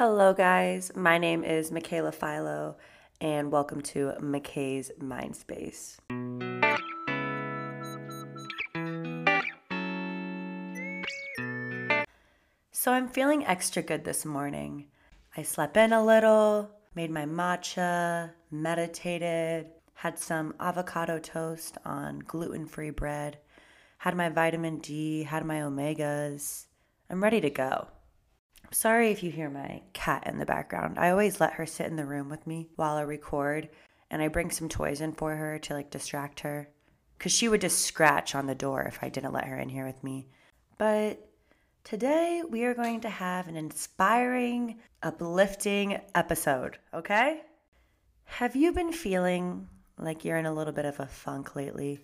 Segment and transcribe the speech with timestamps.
[0.00, 0.90] Hello, guys.
[0.96, 2.76] My name is Mikaela Faiello,
[3.20, 5.98] and welcome to McKay's Mindspace.
[12.72, 14.86] So, I'm feeling extra good this morning.
[15.36, 22.64] I slept in a little, made my matcha, meditated, had some avocado toast on gluten
[22.64, 23.36] free bread,
[23.98, 26.68] had my vitamin D, had my omegas.
[27.10, 27.88] I'm ready to go.
[28.72, 30.98] Sorry if you hear my cat in the background.
[30.98, 33.68] I always let her sit in the room with me while I record,
[34.10, 36.68] and I bring some toys in for her to like distract her.
[37.18, 39.86] Because she would just scratch on the door if I didn't let her in here
[39.86, 40.28] with me.
[40.78, 41.28] But
[41.82, 47.42] today we are going to have an inspiring, uplifting episode, okay?
[48.24, 51.98] Have you been feeling like you're in a little bit of a funk lately?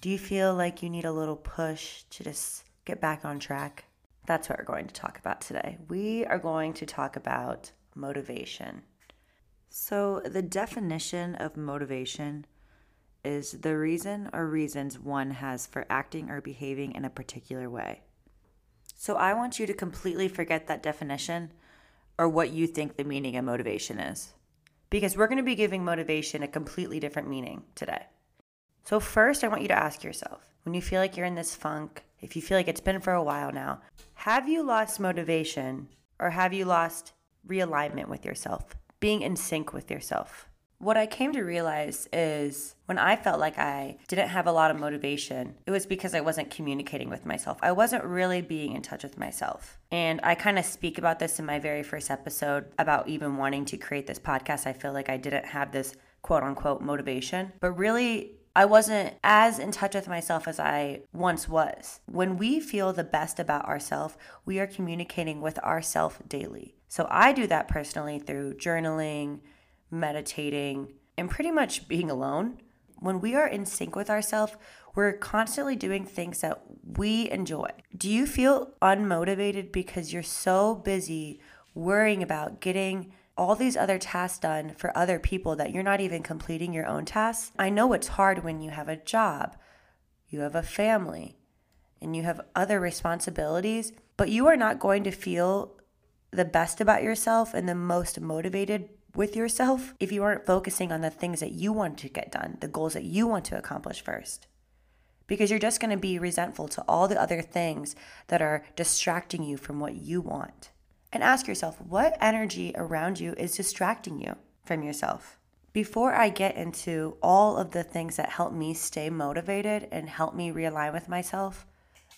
[0.00, 3.84] Do you feel like you need a little push to just get back on track?
[4.28, 5.78] That's what we're going to talk about today.
[5.88, 8.82] We are going to talk about motivation.
[9.70, 12.44] So, the definition of motivation
[13.24, 18.02] is the reason or reasons one has for acting or behaving in a particular way.
[18.94, 21.50] So, I want you to completely forget that definition
[22.18, 24.34] or what you think the meaning of motivation is.
[24.90, 28.04] Because we're going to be giving motivation a completely different meaning today.
[28.84, 31.54] So, first, I want you to ask yourself when you feel like you're in this
[31.54, 33.80] funk, if you feel like it's been for a while now,
[34.18, 35.86] have you lost motivation
[36.18, 37.12] or have you lost
[37.46, 40.48] realignment with yourself, being in sync with yourself?
[40.78, 44.72] What I came to realize is when I felt like I didn't have a lot
[44.72, 47.58] of motivation, it was because I wasn't communicating with myself.
[47.62, 49.78] I wasn't really being in touch with myself.
[49.92, 53.66] And I kind of speak about this in my very first episode about even wanting
[53.66, 54.66] to create this podcast.
[54.66, 59.60] I feel like I didn't have this quote unquote motivation, but really I wasn't as
[59.60, 62.00] in touch with myself as I once was.
[62.06, 66.74] When we feel the best about ourselves, we are communicating with ourself daily.
[66.88, 69.42] So I do that personally through journaling,
[69.92, 72.58] meditating, and pretty much being alone.
[72.98, 74.56] When we are in sync with ourselves,
[74.96, 77.70] we're constantly doing things that we enjoy.
[77.96, 81.38] Do you feel unmotivated because you're so busy
[81.76, 86.22] worrying about getting all these other tasks done for other people that you're not even
[86.22, 87.52] completing your own tasks.
[87.58, 89.56] I know it's hard when you have a job,
[90.28, 91.38] you have a family,
[92.02, 95.76] and you have other responsibilities, but you are not going to feel
[96.32, 101.00] the best about yourself and the most motivated with yourself if you aren't focusing on
[101.00, 104.02] the things that you want to get done, the goals that you want to accomplish
[104.02, 104.46] first.
[105.26, 107.94] Because you're just going to be resentful to all the other things
[108.28, 110.70] that are distracting you from what you want
[111.12, 115.38] and ask yourself what energy around you is distracting you from yourself.
[115.72, 120.34] Before I get into all of the things that help me stay motivated and help
[120.34, 121.66] me realign with myself,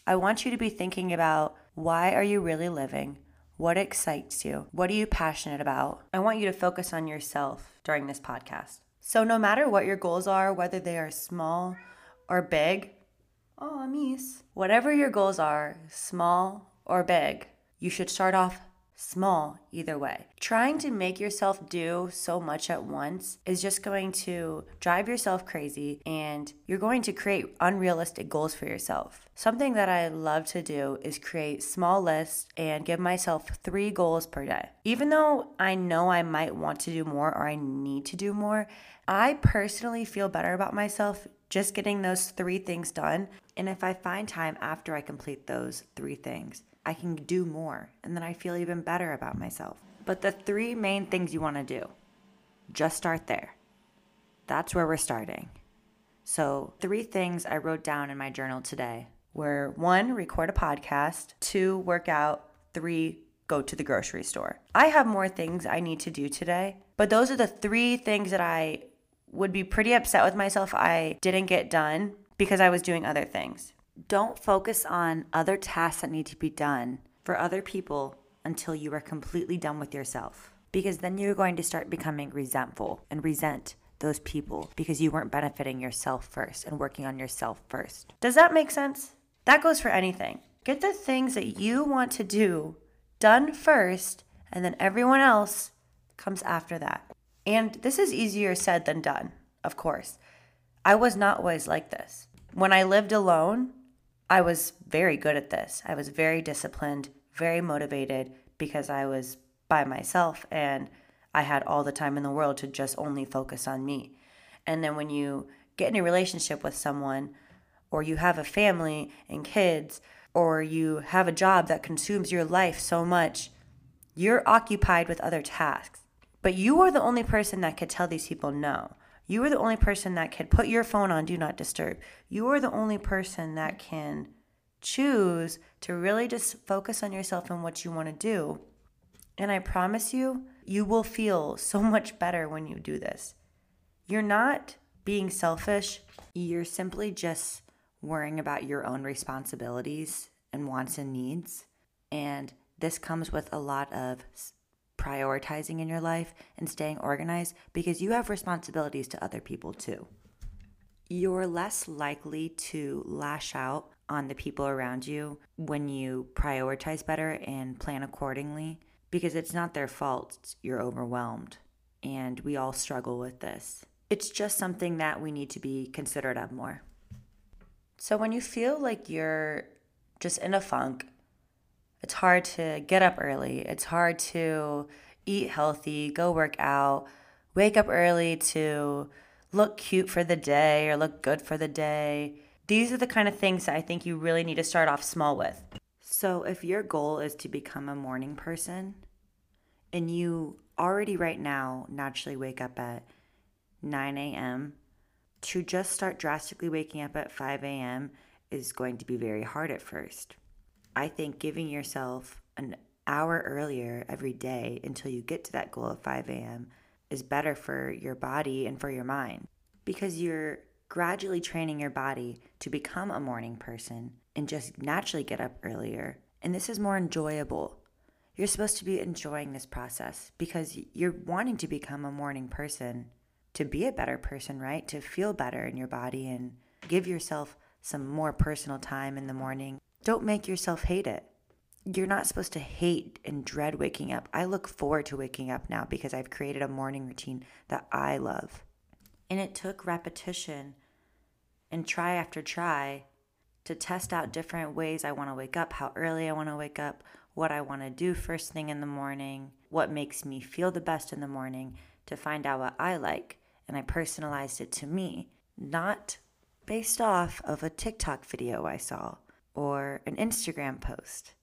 [0.07, 3.19] I want you to be thinking about why are you really living?
[3.57, 4.67] What excites you?
[4.73, 6.03] What are you passionate about?
[6.15, 8.81] I want you to focus on yourself during this podcast.
[9.01, 11.77] So, no matter what your goals are, whether they are small
[12.29, 12.93] or big,
[13.59, 17.49] oh, Amis, whatever your goals are, small or big,
[17.79, 18.61] you should start off
[19.01, 20.27] small either way.
[20.39, 25.47] Trying to make yourself do so much at once is just going to drive yourself
[25.47, 29.27] crazy and you're going to create unrealistic goals for yourself.
[29.35, 34.27] Something that I love to do is create small lists and give myself three goals
[34.27, 34.69] per day.
[34.85, 38.35] Even though I know I might want to do more or I need to do
[38.35, 38.69] more,
[39.09, 43.29] I personally feel better about myself just getting those three things done.
[43.61, 47.91] And if I find time after I complete those three things, I can do more.
[48.03, 49.77] And then I feel even better about myself.
[50.07, 51.87] But the three main things you want to do,
[52.73, 53.55] just start there.
[54.47, 55.51] That's where we're starting.
[56.25, 61.35] So, three things I wrote down in my journal today were one, record a podcast,
[61.41, 64.59] two, work out, three, go to the grocery store.
[64.75, 68.31] I have more things I need to do today, but those are the three things
[68.31, 68.85] that I
[69.31, 73.27] would be pretty upset with myself I didn't get done because I was doing other
[73.27, 73.75] things.
[74.09, 78.95] Don't focus on other tasks that need to be done for other people until you
[78.95, 80.51] are completely done with yourself.
[80.73, 85.31] Because then you're going to start becoming resentful and resent those people because you weren't
[85.31, 88.15] benefiting yourself first and working on yourself first.
[88.23, 89.17] Does that make sense?
[89.45, 90.41] That goes for anything.
[90.65, 92.77] Get the things that you want to do
[93.19, 95.73] done first, and then everyone else
[96.17, 97.05] comes after that.
[97.47, 99.33] And this is easier said than done,
[99.63, 100.17] of course.
[100.87, 102.29] I was not always like this.
[102.53, 103.71] When I lived alone,
[104.29, 105.83] I was very good at this.
[105.87, 109.39] I was very disciplined, very motivated because I was
[109.69, 110.91] by myself and
[111.33, 114.17] I had all the time in the world to just only focus on me.
[114.67, 117.31] And then when you get in a relationship with someone,
[117.91, 120.01] or you have a family and kids,
[120.35, 123.51] or you have a job that consumes your life so much,
[124.15, 126.01] You're occupied with other tasks.
[126.43, 128.97] But you are the only person that could tell these people no.
[129.31, 131.99] You are the only person that can put your phone on do not disturb.
[132.29, 134.27] You are the only person that can
[134.81, 138.59] choose to really just focus on yourself and what you want to do.
[139.39, 143.37] And I promise you, you will feel so much better when you do this.
[144.09, 144.75] You're not
[145.05, 146.01] being selfish,
[146.35, 147.63] you're simply just
[148.03, 151.67] worrying about your own responsibilities and wants and needs.
[152.11, 154.25] And this comes with a lot of
[155.01, 160.07] prioritizing in your life and staying organized because you have responsibilities to other people too.
[161.09, 167.39] You're less likely to lash out on the people around you when you prioritize better
[167.47, 168.79] and plan accordingly
[169.11, 171.57] because it's not their fault you're overwhelmed.
[172.03, 173.85] And we all struggle with this.
[174.11, 176.83] It's just something that we need to be considerate of more.
[177.99, 179.65] So when you feel like you're
[180.21, 181.07] just in a funk,
[182.03, 184.89] it's hard to get up early, it's hard to
[185.27, 187.07] eat healthy, go work out,
[187.55, 189.11] wake up early to
[189.53, 192.41] look cute for the day or look good for the day.
[192.67, 195.03] These are the kind of things that I think you really need to start off
[195.03, 195.63] small with.
[196.01, 198.95] So, if your goal is to become a morning person
[199.93, 203.05] and you already right now naturally wake up at
[203.83, 204.75] 9 a.m.,
[205.43, 208.11] to just start drastically waking up at 5 a.m.
[208.51, 210.37] is going to be very hard at first.
[210.95, 212.77] I think giving yourself an
[213.07, 216.69] hour earlier every day until you get to that goal of 5 a.m.
[217.11, 219.47] is better for your body and for your mind
[219.85, 225.41] because you're gradually training your body to become a morning person and just naturally get
[225.41, 226.19] up earlier.
[226.43, 227.79] And this is more enjoyable.
[228.37, 233.07] You're supposed to be enjoying this process because you're wanting to become a morning person
[233.55, 234.87] to be a better person, right?
[234.89, 236.53] To feel better in your body and
[236.89, 239.79] give yourself some more personal time in the morning.
[240.03, 241.25] Don't make yourself hate it.
[241.85, 244.29] You're not supposed to hate and dread waking up.
[244.33, 248.17] I look forward to waking up now because I've created a morning routine that I
[248.17, 248.65] love.
[249.29, 250.75] And it took repetition
[251.71, 253.05] and try after try
[253.65, 256.57] to test out different ways I want to wake up, how early I want to
[256.57, 257.05] wake up,
[257.35, 260.81] what I want to do first thing in the morning, what makes me feel the
[260.81, 261.77] best in the morning
[262.07, 263.39] to find out what I like
[263.69, 266.19] and I personalized it to me, not
[266.67, 269.17] based off of a TikTok video I saw
[269.55, 271.35] or an Instagram post.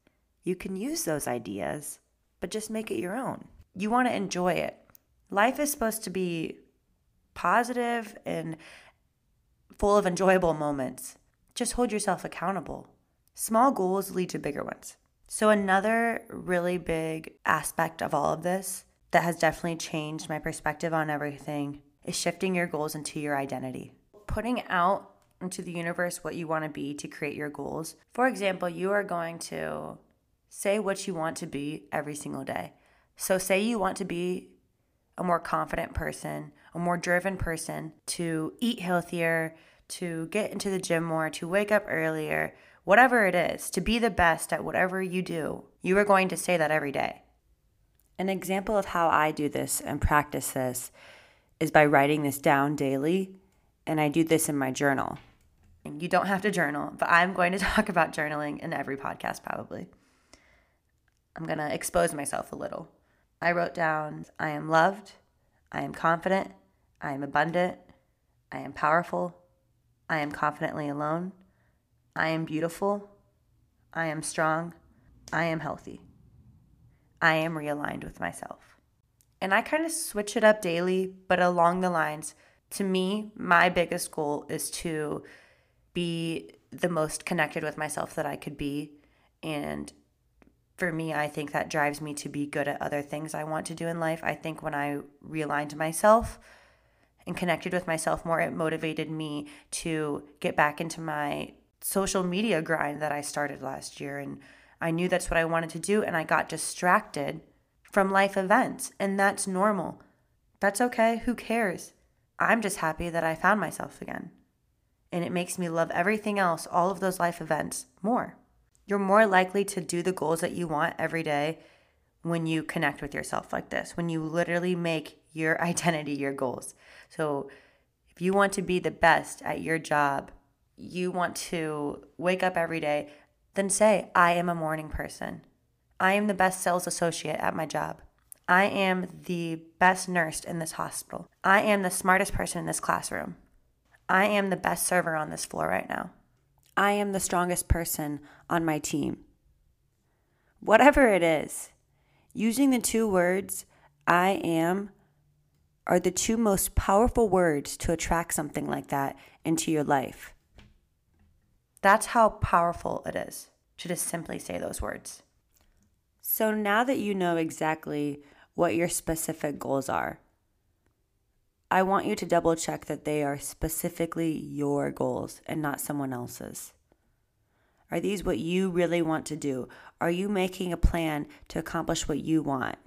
[0.43, 1.99] You can use those ideas,
[2.39, 3.45] but just make it your own.
[3.75, 4.77] You want to enjoy it.
[5.29, 6.57] Life is supposed to be
[7.33, 8.57] positive and
[9.77, 11.17] full of enjoyable moments.
[11.53, 12.87] Just hold yourself accountable.
[13.33, 14.95] Small goals lead to bigger ones.
[15.27, 20.93] So, another really big aspect of all of this that has definitely changed my perspective
[20.93, 23.91] on everything is shifting your goals into your identity.
[24.25, 25.11] Putting out
[25.41, 27.95] into the universe what you want to be to create your goals.
[28.13, 29.97] For example, you are going to
[30.49, 32.73] say what you want to be every single day.
[33.15, 34.49] So, say you want to be
[35.17, 39.55] a more confident person, a more driven person, to eat healthier,
[39.87, 43.99] to get into the gym more, to wake up earlier, whatever it is, to be
[43.99, 47.23] the best at whatever you do, you are going to say that every day.
[48.19, 50.91] An example of how I do this and practice this
[51.59, 53.31] is by writing this down daily,
[53.85, 55.17] and I do this in my journal.
[55.99, 59.43] You don't have to journal, but I'm going to talk about journaling in every podcast
[59.43, 59.87] probably.
[61.35, 62.89] I'm going to expose myself a little.
[63.41, 65.13] I wrote down I am loved,
[65.71, 66.51] I am confident,
[67.01, 67.77] I am abundant,
[68.51, 69.37] I am powerful,
[70.09, 71.33] I am confidently alone,
[72.15, 73.09] I am beautiful,
[73.93, 74.73] I am strong,
[75.31, 76.01] I am healthy,
[77.21, 78.77] I am realigned with myself.
[79.39, 82.33] And I kind of switch it up daily, but along the lines,
[82.71, 85.23] to me, my biggest goal is to
[85.97, 88.91] be the most connected with myself that I could be.
[89.41, 89.91] And
[90.75, 93.65] for me, I think that drives me to be good at other things I want
[93.65, 94.19] to do in life.
[94.21, 96.37] I think when I realigned myself
[97.25, 102.61] and connected with myself more, it motivated me to get back into my social media
[102.61, 104.19] grind that I started last year.
[104.19, 104.37] And
[104.79, 106.03] I knew that's what I wanted to do.
[106.03, 107.41] And I got distracted
[107.81, 109.99] from life events, and that's normal.
[110.59, 111.23] That's okay.
[111.25, 111.93] Who cares?
[112.37, 114.29] I'm just happy that I found myself again.
[115.11, 118.35] And it makes me love everything else, all of those life events, more.
[118.85, 121.59] You're more likely to do the goals that you want every day
[122.21, 126.73] when you connect with yourself like this, when you literally make your identity your goals.
[127.09, 127.49] So,
[128.09, 130.31] if you want to be the best at your job,
[130.75, 133.09] you want to wake up every day,
[133.53, 135.41] then say, I am a morning person.
[135.99, 138.01] I am the best sales associate at my job.
[138.47, 141.29] I am the best nurse in this hospital.
[141.43, 143.35] I am the smartest person in this classroom.
[144.09, 146.11] I am the best server on this floor right now.
[146.75, 149.25] I am the strongest person on my team.
[150.59, 151.69] Whatever it is,
[152.37, 153.65] Using the two words,
[154.05, 154.91] I am,
[155.87, 160.35] are the two most powerful words to attract something like that into your life.
[161.81, 163.49] That's how powerful it is
[163.79, 165.23] to just simply say those words.
[166.21, 168.21] So now that you know exactly
[168.53, 170.19] what your specific goals are,
[171.69, 176.13] I want you to double check that they are specifically your goals and not someone
[176.13, 176.73] else's.
[177.91, 179.67] Are these what you really want to do?
[179.99, 182.77] Are you making a plan to accomplish what you want?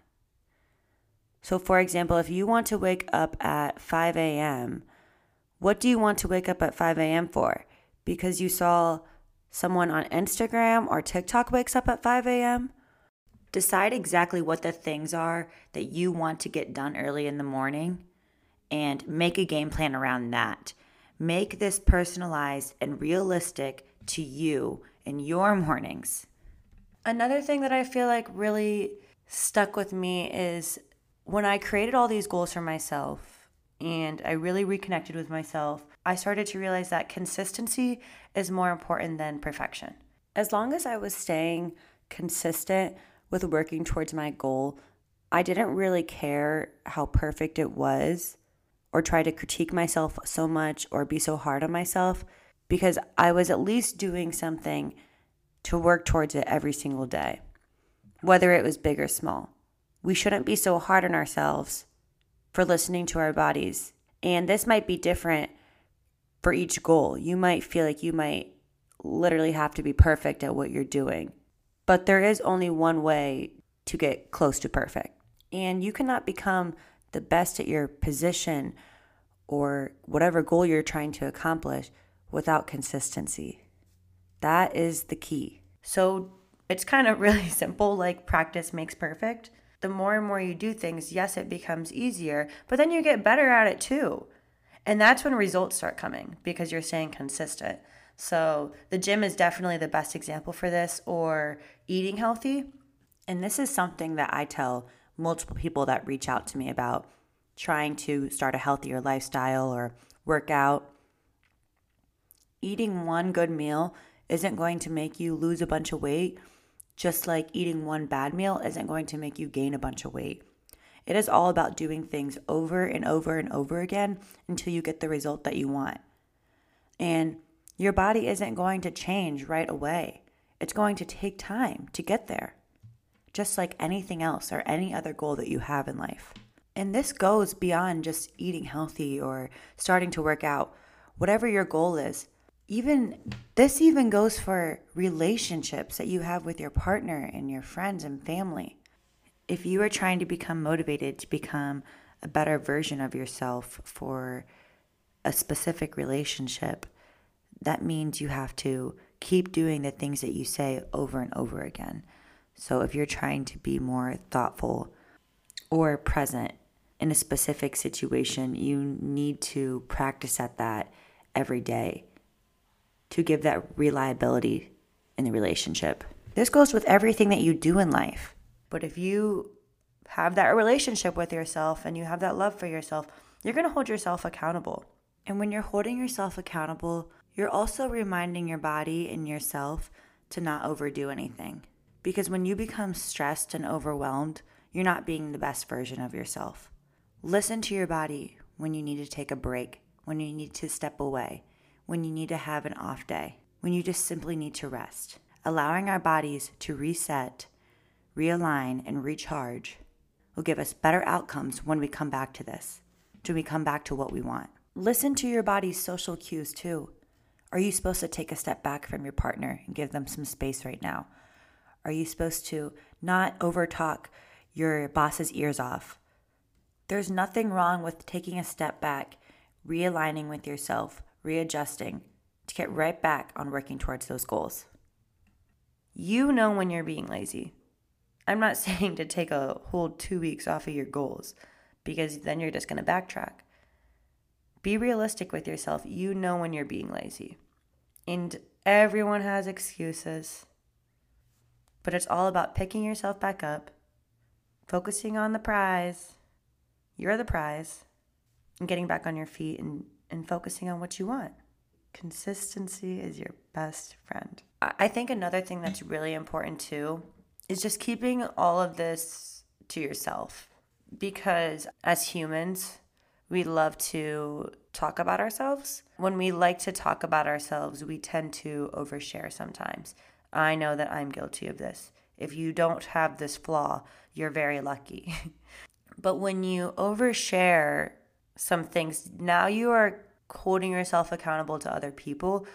[1.42, 4.82] So, for example, if you want to wake up at 5 a.m.,
[5.58, 7.28] what do you want to wake up at 5 a.m.
[7.28, 7.66] for?
[8.06, 9.00] Because you saw
[9.50, 12.70] someone on Instagram or TikTok wakes up at 5 a.m.?
[13.52, 17.44] Decide exactly what the things are that you want to get done early in the
[17.44, 18.04] morning
[18.70, 20.72] and make a game plan around that.
[21.18, 26.26] Make this personalized and realistic to you in your mornings.
[27.04, 28.92] Another thing that I feel like really
[29.26, 30.78] stuck with me is
[31.24, 33.48] when I created all these goals for myself
[33.80, 38.00] and I really reconnected with myself, I started to realize that consistency
[38.34, 39.94] is more important than perfection.
[40.36, 41.72] As long as I was staying
[42.08, 42.96] consistent
[43.30, 44.78] with working towards my goal,
[45.32, 48.36] I didn't really care how perfect it was
[48.92, 52.24] or try to critique myself so much or be so hard on myself
[52.68, 54.94] because I was at least doing something
[55.64, 57.40] to work towards it every single day,
[58.22, 59.50] whether it was big or small.
[60.02, 61.84] We shouldn't be so hard on ourselves
[62.52, 63.92] for listening to our bodies.
[64.22, 65.50] And this might be different
[66.42, 67.18] for each goal.
[67.18, 68.54] You might feel like you might
[69.02, 71.32] literally have to be perfect at what you're doing.
[71.86, 73.52] But there is only one way
[73.86, 75.20] to get close to perfect.
[75.52, 76.74] And you cannot become
[77.12, 78.74] the best at your position
[79.46, 81.90] or whatever goal you're trying to accomplish
[82.30, 83.64] without consistency.
[84.40, 85.62] That is the key.
[85.82, 86.32] So
[86.68, 89.50] it's kind of really simple like practice makes perfect.
[89.80, 93.24] The more and more you do things, yes, it becomes easier, but then you get
[93.24, 94.26] better at it too.
[94.86, 97.78] And that's when results start coming because you're staying consistent.
[98.16, 102.64] So the gym is definitely the best example for this, or eating healthy.
[103.26, 104.88] And this is something that I tell
[105.20, 107.06] multiple people that reach out to me about
[107.56, 110.90] trying to start a healthier lifestyle or work out.
[112.62, 113.94] Eating one good meal
[114.28, 116.38] isn't going to make you lose a bunch of weight,
[116.96, 120.14] just like eating one bad meal isn't going to make you gain a bunch of
[120.14, 120.42] weight.
[121.06, 125.00] It is all about doing things over and over and over again until you get
[125.00, 125.98] the result that you want.
[126.98, 127.36] And
[127.76, 130.22] your body isn't going to change right away.
[130.60, 132.54] It's going to take time to get there,
[133.32, 136.34] just like anything else or any other goal that you have in life.
[136.76, 140.74] And this goes beyond just eating healthy or starting to work out.
[141.18, 142.28] Whatever your goal is,
[142.68, 143.18] even
[143.56, 148.24] this even goes for relationships that you have with your partner and your friends and
[148.24, 148.76] family.
[149.48, 151.82] If you are trying to become motivated to become
[152.22, 154.46] a better version of yourself for
[155.24, 156.86] a specific relationship,
[157.60, 161.60] that means you have to keep doing the things that you say over and over
[161.60, 162.04] again.
[162.60, 164.92] So if you're trying to be more thoughtful
[165.70, 166.52] or present
[167.00, 170.92] in a specific situation, you need to practice at that
[171.34, 172.04] every day
[173.08, 174.72] to give that reliability
[175.16, 176.04] in the relationship.
[176.34, 178.34] This goes with everything that you do in life.
[178.68, 179.52] But if you
[180.08, 183.06] have that relationship with yourself and you have that love for yourself,
[183.42, 184.84] you're going to hold yourself accountable.
[185.26, 189.90] And when you're holding yourself accountable, you're also reminding your body and yourself
[190.28, 191.62] to not overdo anything.
[192.02, 194.42] Because when you become stressed and overwhelmed,
[194.72, 196.70] you're not being the best version of yourself.
[197.22, 200.68] Listen to your body when you need to take a break, when you need to
[200.68, 201.44] step away,
[201.86, 205.18] when you need to have an off day, when you just simply need to rest.
[205.44, 207.46] Allowing our bodies to reset,
[208.16, 209.78] realign, and recharge
[210.34, 212.80] will give us better outcomes when we come back to this,
[213.26, 214.48] when we come back to what we want.
[214.74, 216.90] Listen to your body's social cues too.
[217.52, 220.24] Are you supposed to take a step back from your partner and give them some
[220.24, 221.06] space right now?
[221.84, 224.06] Are you supposed to not overtalk
[224.52, 225.98] your boss's ears off?
[226.88, 229.16] There's nothing wrong with taking a step back,
[229.66, 232.02] realigning with yourself, readjusting
[232.46, 234.66] to get right back on working towards those goals.
[235.94, 237.54] You know when you're being lazy.
[238.26, 241.34] I'm not saying to take a whole two weeks off of your goals
[241.84, 243.32] because then you're just going to backtrack.
[244.62, 245.82] Be realistic with yourself.
[245.84, 247.38] You know when you're being lazy.
[248.06, 250.46] And everyone has excuses.
[251.82, 253.70] But it's all about picking yourself back up,
[254.66, 256.14] focusing on the prize.
[256.96, 257.84] You're the prize.
[258.58, 261.32] And getting back on your feet and, and focusing on what you want.
[261.92, 264.42] Consistency is your best friend.
[264.62, 267.02] I think another thing that's really important too
[267.48, 270.50] is just keeping all of this to yourself
[270.98, 272.78] because as humans,
[273.28, 275.82] we love to talk about ourselves.
[275.96, 279.94] When we like to talk about ourselves, we tend to overshare sometimes.
[280.32, 281.92] I know that I'm guilty of this.
[282.16, 283.82] If you don't have this flaw,
[284.12, 285.14] you're very lucky.
[286.00, 287.92] but when you overshare
[288.36, 292.46] some things, now you are holding yourself accountable to other people.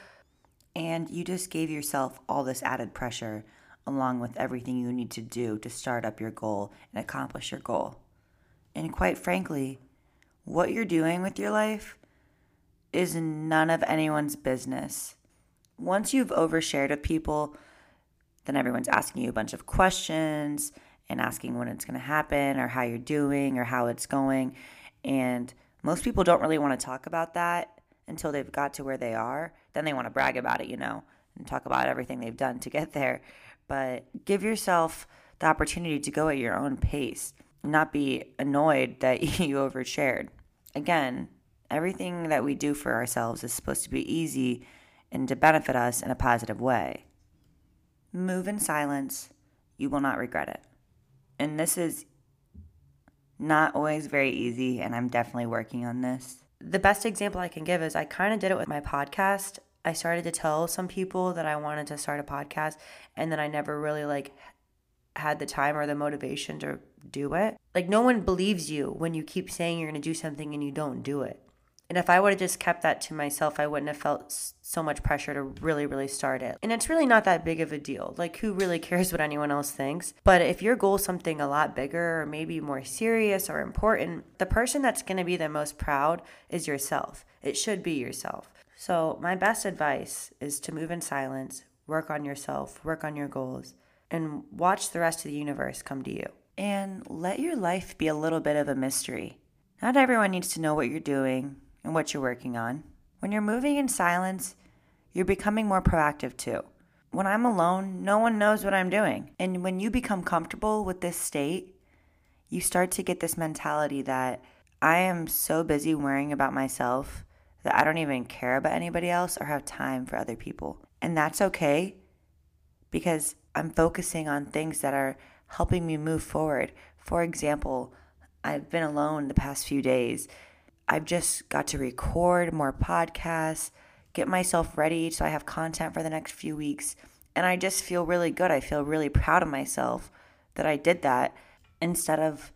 [0.75, 3.45] And you just gave yourself all this added pressure
[3.87, 7.61] along with everything you need to do to start up your goal and accomplish your
[7.61, 7.99] goal.
[8.73, 9.79] And quite frankly,
[10.43, 11.97] what you're doing with your life
[12.91, 15.15] is none of anyone's business.
[15.77, 17.55] Once you've overshared with people,
[18.45, 20.71] then everyone's asking you a bunch of questions
[21.09, 24.55] and asking when it's going to happen or how you're doing or how it's going.
[25.03, 28.97] And most people don't really want to talk about that until they've got to where
[28.97, 29.53] they are.
[29.73, 31.03] Then they want to brag about it, you know,
[31.37, 33.21] and talk about everything they've done to get there.
[33.67, 35.07] But give yourself
[35.39, 37.33] the opportunity to go at your own pace
[37.65, 40.29] not be annoyed that you overshared.
[40.73, 41.29] Again,
[41.69, 44.65] everything that we do for ourselves is supposed to be easy
[45.11, 47.05] and to benefit us in a positive way.
[48.15, 49.29] Move in silence,
[49.75, 50.61] you will not regret it.
[51.37, 52.05] And this is
[53.37, 56.37] not always very easy, and I'm definitely working on this.
[56.61, 59.59] The best example I can give is I kind of did it with my podcast.
[59.83, 62.77] I started to tell some people that I wanted to start a podcast,
[63.17, 64.33] and then I never really like
[65.17, 66.79] had the time or the motivation to
[67.11, 67.57] do it.
[67.73, 70.63] Like, no one believes you when you keep saying you're going to do something and
[70.63, 71.44] you don't do it.
[71.87, 74.81] And if I would have just kept that to myself, I wouldn't have felt so
[74.81, 76.57] much pressure to really, really start it.
[76.63, 78.15] And it's really not that big of a deal.
[78.17, 80.13] Like, who really cares what anyone else thinks?
[80.23, 84.39] But if your goal is something a lot bigger or maybe more serious or important,
[84.39, 87.23] the person that's going to be the most proud is yourself.
[87.43, 88.49] It should be yourself.
[88.75, 93.27] So, my best advice is to move in silence, work on yourself, work on your
[93.27, 93.75] goals,
[94.11, 96.25] and watch the rest of the universe come to you.
[96.57, 99.39] And let your life be a little bit of a mystery.
[99.81, 102.83] Not everyone needs to know what you're doing and what you're working on.
[103.19, 104.55] When you're moving in silence,
[105.13, 106.61] you're becoming more proactive too.
[107.11, 109.31] When I'm alone, no one knows what I'm doing.
[109.39, 111.75] And when you become comfortable with this state,
[112.49, 114.43] you start to get this mentality that
[114.81, 117.23] I am so busy worrying about myself
[117.63, 120.81] that I don't even care about anybody else or have time for other people.
[121.01, 121.95] And that's okay
[122.91, 125.17] because I'm focusing on things that are
[125.47, 126.71] helping me move forward.
[126.97, 127.93] For example,
[128.43, 130.27] I've been alone the past few days.
[130.87, 133.71] I've just got to record more podcasts,
[134.13, 136.95] get myself ready so I have content for the next few weeks.
[137.35, 138.51] And I just feel really good.
[138.51, 140.11] I feel really proud of myself
[140.55, 141.35] that I did that
[141.81, 142.51] instead of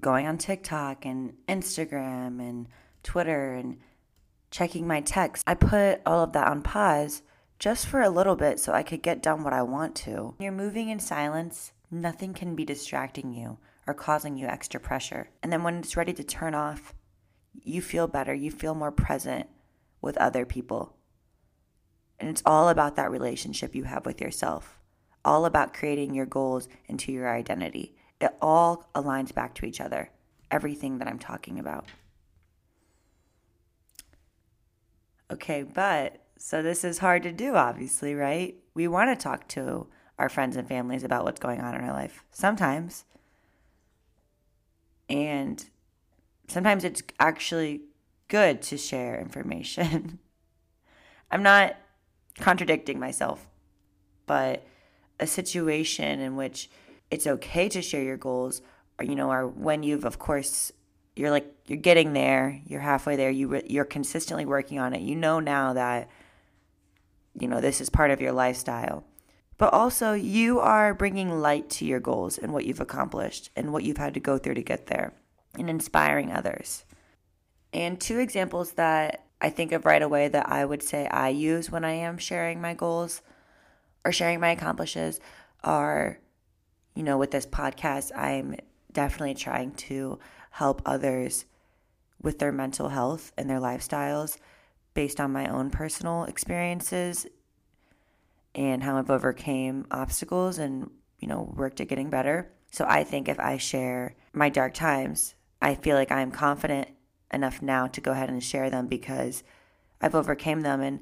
[0.00, 2.66] going on TikTok and Instagram and
[3.02, 3.78] Twitter and
[4.50, 5.44] checking my texts.
[5.46, 7.22] I put all of that on pause
[7.58, 10.34] just for a little bit so I could get done what I want to.
[10.38, 15.28] You're moving in silence, nothing can be distracting you or causing you extra pressure.
[15.42, 16.94] And then when it's ready to turn off,
[17.62, 19.48] you feel better, you feel more present
[20.00, 20.96] with other people.
[22.18, 24.78] And it's all about that relationship you have with yourself,
[25.24, 27.94] all about creating your goals into your identity.
[28.20, 30.10] It all aligns back to each other,
[30.50, 31.86] everything that I'm talking about.
[35.30, 38.56] Okay, but so this is hard to do, obviously, right?
[38.74, 39.88] We want to talk to
[40.18, 43.04] our friends and families about what's going on in our life sometimes.
[45.08, 45.64] And
[46.48, 47.82] sometimes it's actually
[48.28, 50.18] good to share information.
[51.30, 51.76] I'm not
[52.38, 53.46] contradicting myself,
[54.26, 54.66] but
[55.18, 56.70] a situation in which
[57.10, 58.62] it's okay to share your goals,
[58.98, 60.72] or you know, or when you've, of course,
[61.14, 65.02] you're like you're getting there, you're halfway there, you you're consistently working on it.
[65.02, 66.08] You know now that
[67.38, 69.04] you know this is part of your lifestyle
[69.58, 73.84] but also you are bringing light to your goals and what you've accomplished and what
[73.84, 75.14] you've had to go through to get there
[75.58, 76.84] and inspiring others.
[77.72, 81.70] And two examples that I think of right away that I would say I use
[81.70, 83.22] when I am sharing my goals
[84.04, 85.20] or sharing my accomplishes
[85.62, 86.18] are,
[86.94, 88.56] you know, with this podcast, I'm
[88.92, 90.18] definitely trying to
[90.50, 91.44] help others
[92.22, 94.38] with their mental health and their lifestyles
[94.94, 97.26] based on my own personal experiences
[98.54, 100.90] and how I've overcame obstacles and,
[101.20, 102.50] you know, worked at getting better.
[102.70, 106.88] So I think if I share my dark times, I feel like I'm confident
[107.32, 109.42] enough now to go ahead and share them because
[110.00, 111.00] I've overcame them and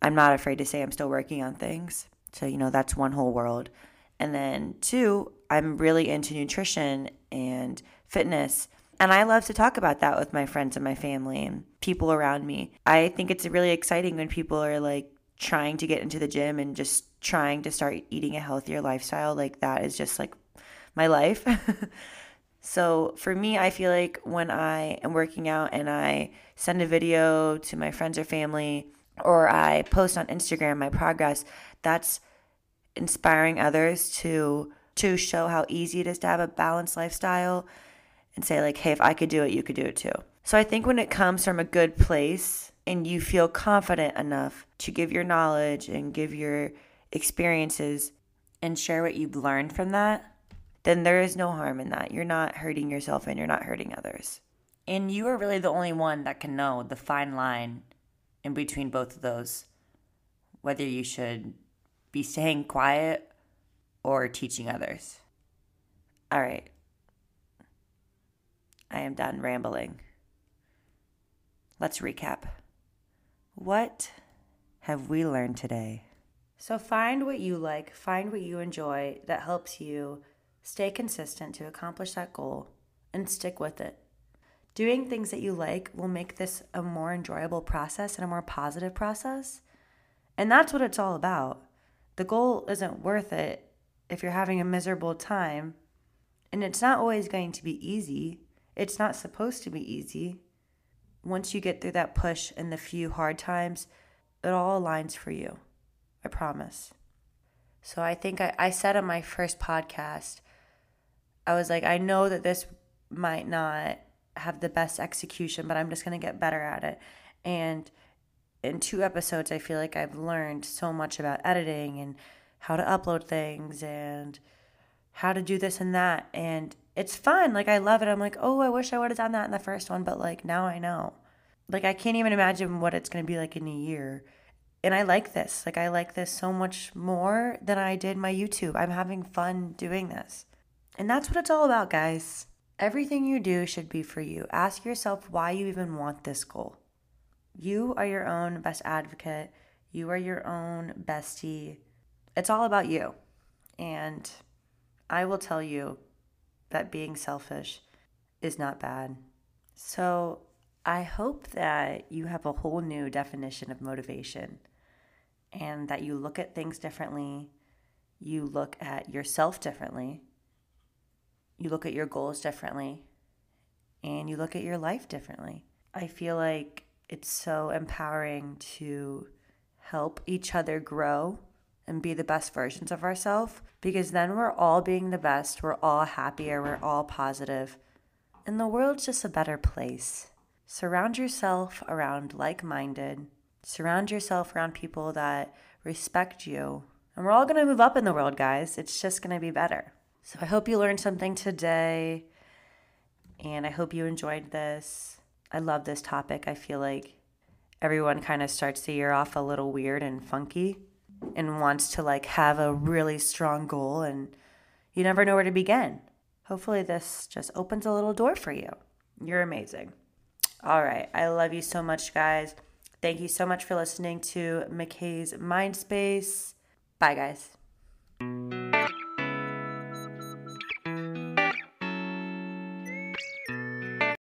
[0.00, 2.06] I'm not afraid to say I'm still working on things.
[2.32, 3.70] So, you know, that's one whole world.
[4.18, 8.68] And then two, I'm really into nutrition and fitness.
[8.98, 12.12] And I love to talk about that with my friends and my family and people
[12.12, 12.72] around me.
[12.86, 16.58] I think it's really exciting when people are like, trying to get into the gym
[16.58, 20.34] and just trying to start eating a healthier lifestyle like that is just like
[20.94, 21.44] my life
[22.60, 26.86] So for me, I feel like when I am working out and I send a
[26.86, 28.86] video to my friends or family,
[29.24, 31.44] or I post on Instagram my progress,
[31.82, 32.20] that's
[32.96, 37.66] inspiring others to to show how easy it is to have a balanced lifestyle
[38.36, 40.12] and say like, "Hey, if I could do it, you could do it too."
[40.44, 44.66] So I think when it comes from a good place and you feel confident enough
[44.78, 46.72] to give your knowledge and give your
[47.12, 48.12] experiences
[48.60, 50.24] and share what you've learned from that,
[50.82, 52.12] then there is no harm in that.
[52.12, 54.40] You're not hurting yourself and you're not hurting others.
[54.86, 57.82] And you are really the only one that can know the fine line
[58.42, 59.66] in between both of those,
[60.62, 61.54] whether you should
[62.12, 63.30] be staying quiet
[64.02, 65.20] or teaching others.
[66.32, 66.68] All right.
[68.90, 70.00] I am done rambling.
[71.78, 72.44] Let's recap.
[73.54, 74.10] What
[74.80, 76.04] have we learned today?
[76.58, 80.22] So find what you like, find what you enjoy that helps you
[80.62, 82.68] stay consistent to accomplish that goal
[83.12, 83.98] and stick with it.
[84.74, 88.42] Doing things that you like will make this a more enjoyable process and a more
[88.42, 89.62] positive process.
[90.38, 91.62] And that's what it's all about.
[92.16, 93.70] The goal isn't worth it
[94.08, 95.74] if you're having a miserable time.
[96.52, 98.40] And it's not always going to be easy.
[98.76, 100.40] It's not supposed to be easy.
[101.22, 103.86] Once you get through that push and the few hard times,
[104.42, 105.58] it all aligns for you.
[106.24, 106.92] I promise.
[107.82, 110.40] So I think I, I said on my first podcast,
[111.50, 112.66] I was like, I know that this
[113.10, 113.98] might not
[114.36, 116.98] have the best execution, but I'm just going to get better at it.
[117.44, 117.90] And
[118.62, 122.14] in two episodes, I feel like I've learned so much about editing and
[122.58, 124.38] how to upload things and
[125.12, 126.28] how to do this and that.
[126.32, 127.52] And it's fun.
[127.52, 128.08] Like, I love it.
[128.08, 130.18] I'm like, oh, I wish I would have done that in the first one, but
[130.18, 131.14] like, now I know.
[131.70, 134.24] Like, I can't even imagine what it's going to be like in a year
[134.82, 135.64] and I like this.
[135.66, 138.76] Like I like this so much more than I did my YouTube.
[138.76, 140.46] I'm having fun doing this.
[141.00, 142.44] And that's what it's all about, guys.
[142.78, 144.46] Everything you do should be for you.
[144.50, 146.76] Ask yourself why you even want this goal.
[147.56, 149.50] You are your own best advocate.
[149.92, 151.78] You are your own bestie.
[152.36, 153.14] It's all about you.
[153.78, 154.30] And
[155.08, 155.96] I will tell you
[156.68, 157.80] that being selfish
[158.42, 159.16] is not bad.
[159.74, 160.40] So
[160.84, 164.58] I hope that you have a whole new definition of motivation
[165.50, 167.52] and that you look at things differently,
[168.18, 170.24] you look at yourself differently,
[171.60, 173.04] you look at your goals differently,
[174.02, 175.64] and you look at your life differently.
[175.94, 179.28] I feel like it's so empowering to
[179.78, 181.38] help each other grow
[181.86, 185.76] and be the best versions of ourselves because then we're all being the best, we're
[185.76, 187.76] all happier, we're all positive,
[188.46, 190.30] and the world's just a better place.
[190.66, 193.26] Surround yourself around like minded,
[193.62, 196.84] Surround yourself around people that respect you.
[197.14, 198.78] And we're all to move up in the world, guys.
[198.78, 199.92] It's just to be better.
[200.22, 202.24] So I hope you learned something today.
[203.42, 205.18] And I hope you enjoyed this.
[205.52, 206.44] I love this topic.
[206.46, 207.14] I feel like
[207.82, 210.76] everyone kind of starts the year off a little weird and funky
[211.34, 214.28] and wants to like have a really strong goal and
[214.92, 216.00] you never know where to begin.
[216.44, 218.68] Hopefully this just opens a little door for you.
[219.24, 219.92] You're amazing.
[220.62, 221.08] All right.
[221.14, 222.54] I love you so much, guys.
[223.00, 226.54] Thank you so much for listening to McKay's Mindspace.
[226.98, 227.59] Bye, guys.